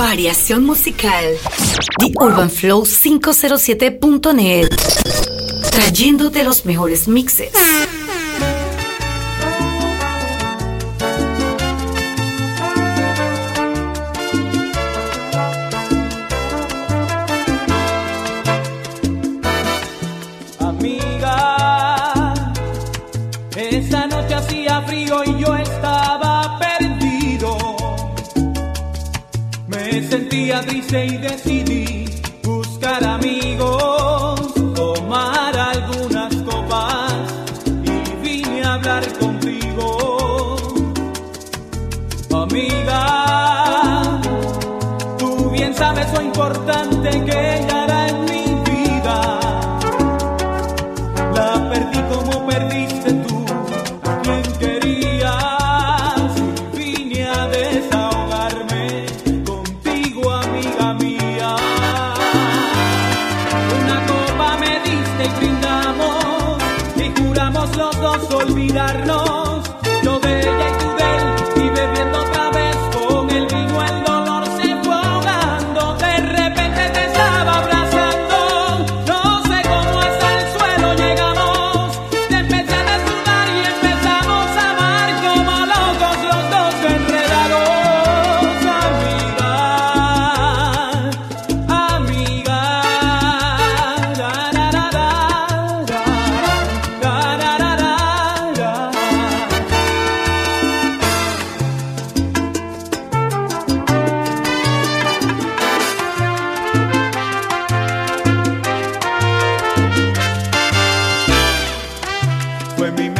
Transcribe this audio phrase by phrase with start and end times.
[0.00, 1.36] Variación musical.
[1.98, 4.70] The Urban Flow 507.net.
[5.70, 7.52] Trayéndote los mejores mixes.
[30.92, 31.79] y decidí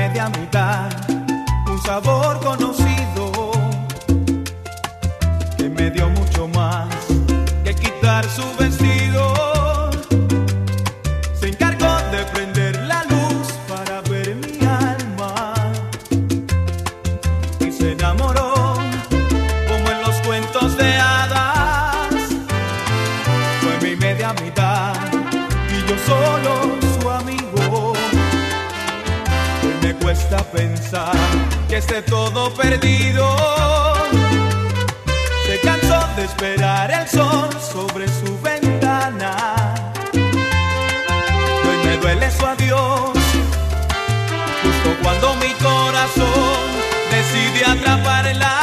[0.00, 0.88] media mitad,
[1.70, 3.50] un sabor conocido
[5.58, 6.29] que me dio mucho
[31.90, 33.26] esté todo perdido.
[35.46, 39.32] Se cansó de esperar el sol sobre su ventana.
[40.12, 43.18] Hoy me duele su adiós,
[44.62, 46.60] justo cuando mi corazón
[47.10, 48.59] decide atraparla.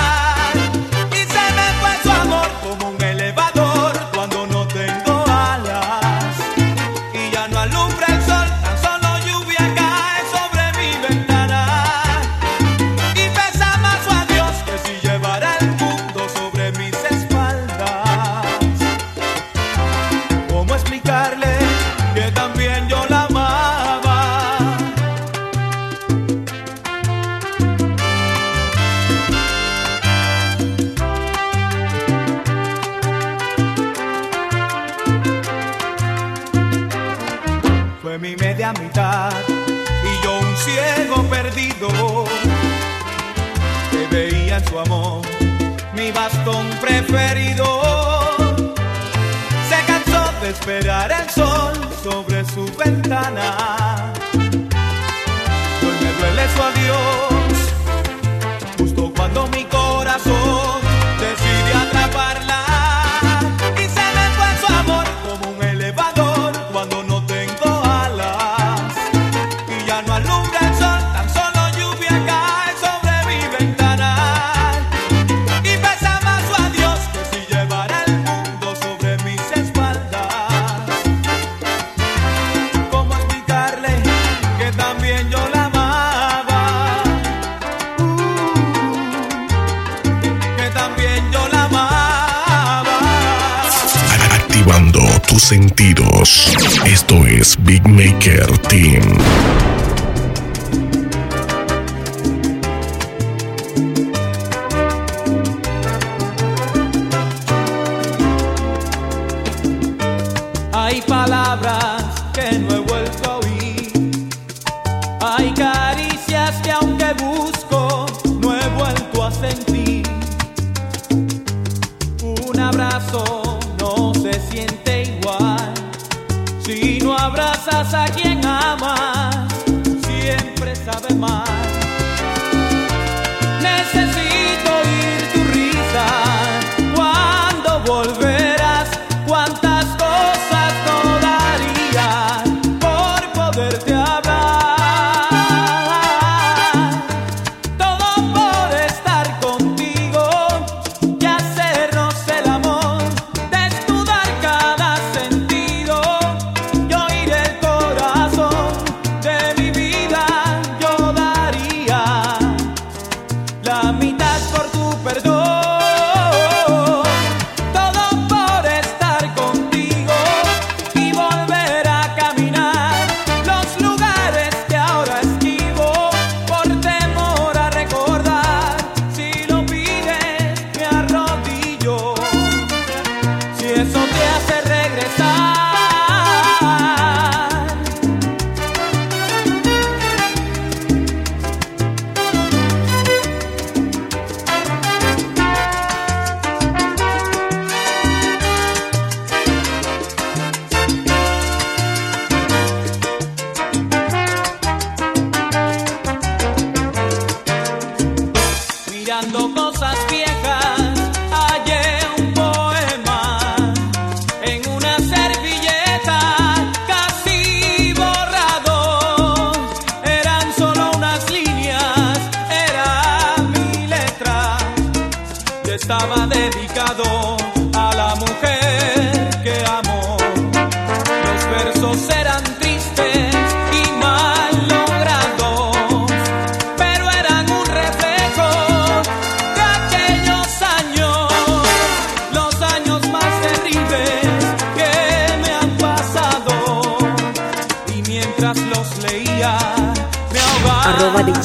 [97.56, 99.02] Big Maker Team.
[110.74, 112.04] Hay palabras
[112.34, 114.30] que no he vuelto a oír.
[115.22, 118.06] Hay caricias que aunque busco,
[118.42, 120.08] no he vuelto a sentir.
[122.22, 125.74] Un abrazo no se siente igual.
[126.66, 128.27] Si no abraça, saque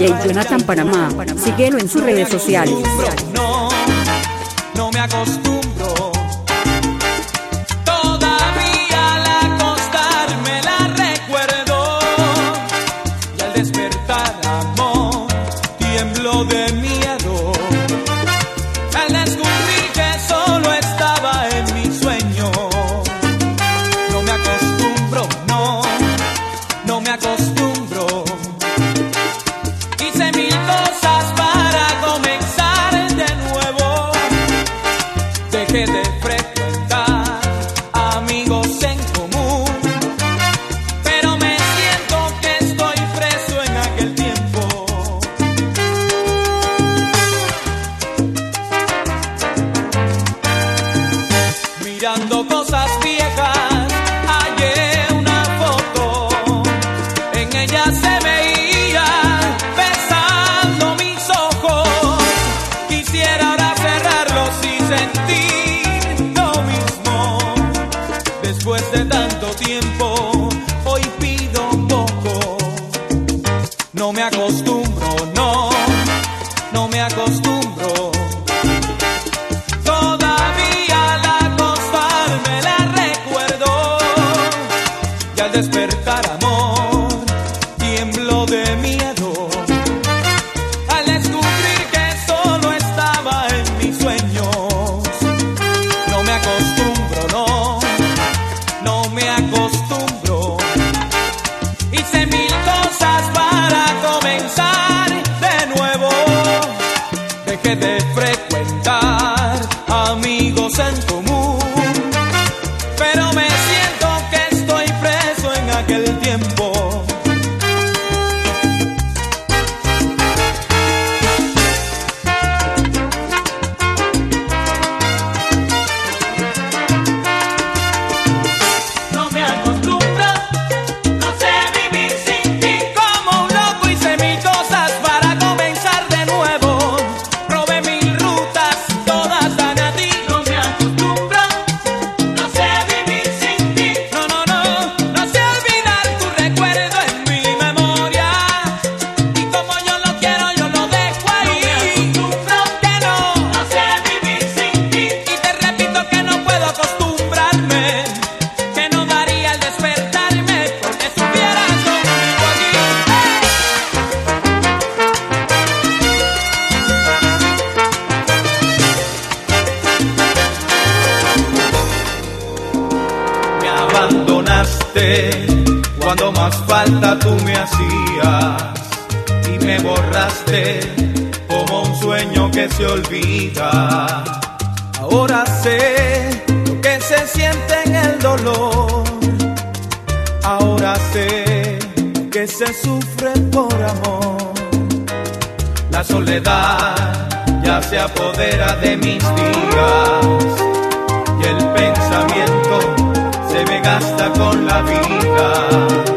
[0.03, 1.09] y el Jonathan Panamá.
[1.37, 2.75] Síguelo en sus redes sociales.
[3.33, 3.69] No,
[4.75, 5.52] no me acostumbro.
[176.67, 178.63] falta tú me hacías
[179.53, 180.81] y me borraste
[181.49, 184.25] como un sueño que se olvida.
[185.01, 189.05] Ahora sé lo que se siente en el dolor.
[190.45, 191.79] Ahora sé
[192.31, 194.53] que se sufre por amor.
[195.91, 196.95] La soledad
[197.63, 200.27] ya se apodera de mis días
[201.41, 202.77] y el pensamiento
[203.51, 206.12] se me gasta con la vida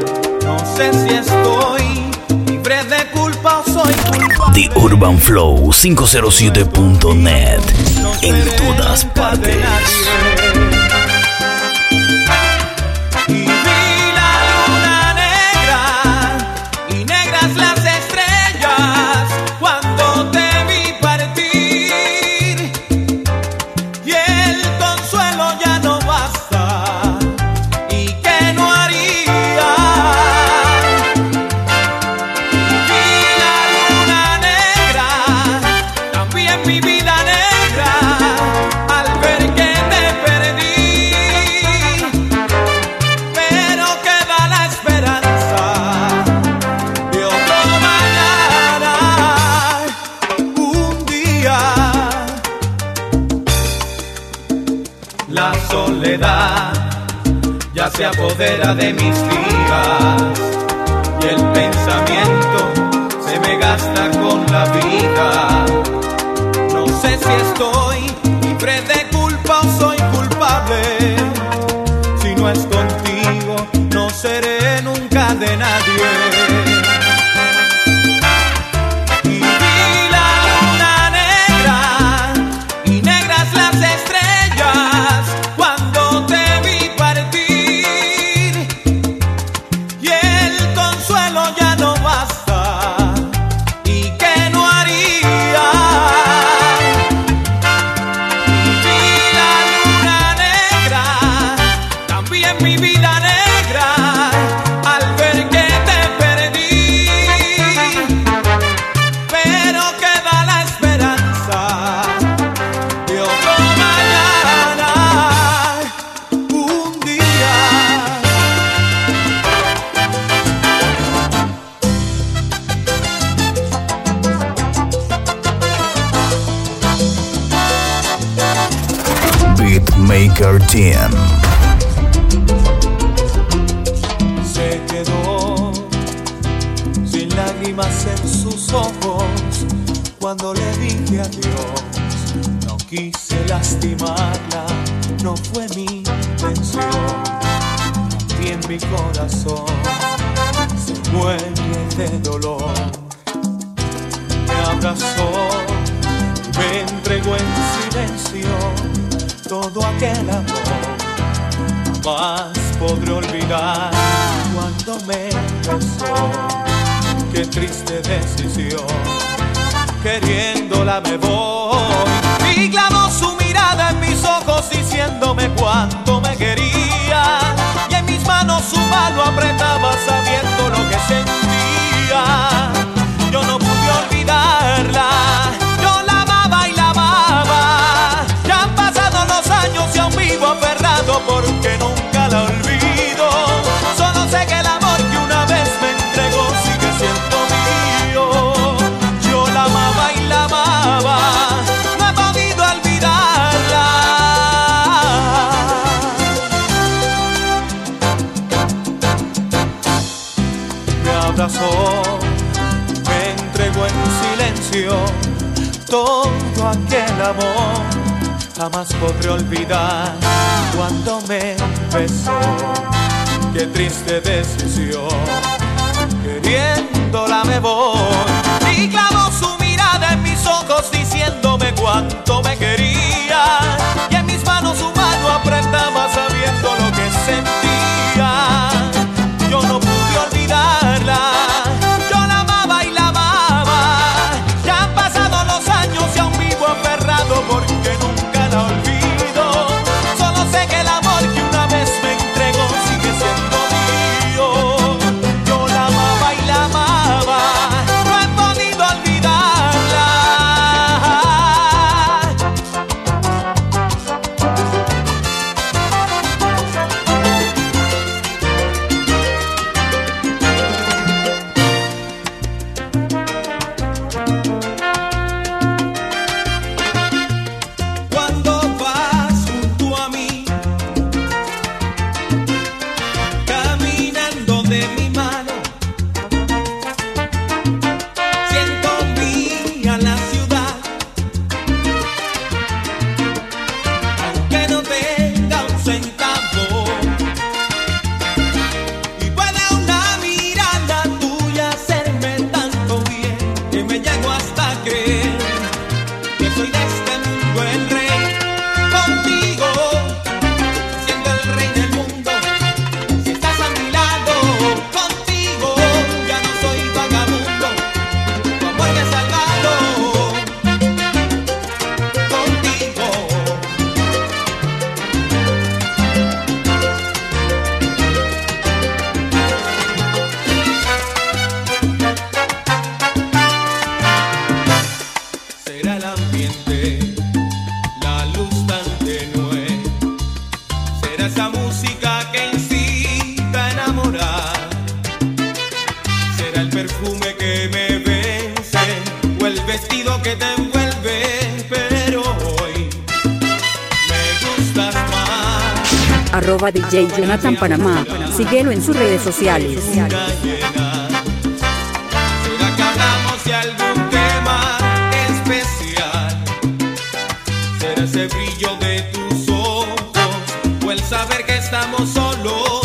[0.75, 2.11] sé si estoy
[2.47, 4.53] libre de culpa o soy culpable.
[4.53, 7.61] The Urban Flow 507.net
[8.21, 9.55] en todas partes.
[58.35, 59.54] poderá de mis pies.
[134.43, 135.71] Se quedó
[137.05, 139.23] sin lágrimas en sus ojos
[140.19, 142.65] cuando le dije adiós.
[142.67, 144.65] No quise lastimarla,
[145.23, 147.23] no fue mi intención.
[148.43, 149.65] Y en mi corazón
[150.85, 151.51] se muere
[151.95, 152.73] de dolor.
[154.47, 155.31] Me abrazó
[156.57, 158.47] me entregó en silencio
[159.47, 160.45] todo aquel amor.
[162.03, 163.91] Jamás podré olvidar
[164.53, 165.29] cuando me
[165.67, 166.15] besó.
[167.31, 168.85] Qué triste decisión,
[170.01, 171.77] queriéndola me voy.
[172.55, 177.39] Y clavó su mirada en mis ojos diciéndome cuánto me quería.
[177.89, 180.44] Y en mis manos su mano apretaba sabiendo
[224.05, 224.84] Qué triste
[356.45, 358.05] arroba DJ Jonathan Panamá.
[358.37, 359.81] Síguelo en sus redes sociales.
[367.97, 369.87] ese brillo de tus ojos
[370.85, 372.84] o el saber que estamos solos.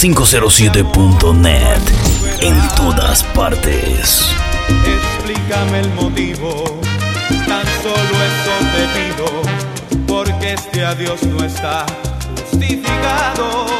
[0.00, 1.82] 507.net
[2.40, 4.34] en todas partes.
[4.86, 6.80] Explícame el motivo,
[7.46, 9.26] tan solo eso te pido,
[10.06, 11.84] porque este adiós no está
[12.50, 13.79] justificado.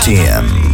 [0.00, 0.69] TM.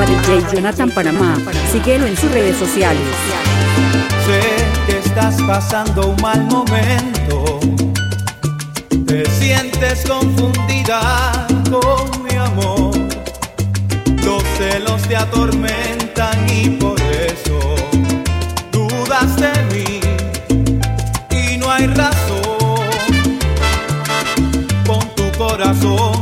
[0.00, 1.36] O el Jonathan Panamá.
[1.72, 3.02] Síguelo en sus redes sociales.
[4.24, 4.40] Sé
[4.86, 7.60] que estás pasando un mal momento.
[9.06, 12.96] Te sientes confundida con mi amor.
[14.24, 17.58] Los celos te atormentan y por eso
[18.72, 20.00] dudas de mí.
[21.30, 22.40] Y no hay razón.
[24.86, 26.19] Con tu corazón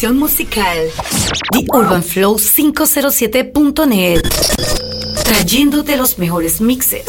[0.00, 0.88] Variación musical.
[1.52, 4.22] The Urban Flow 507.net.
[5.24, 7.04] Trayéndote los mejores mixes.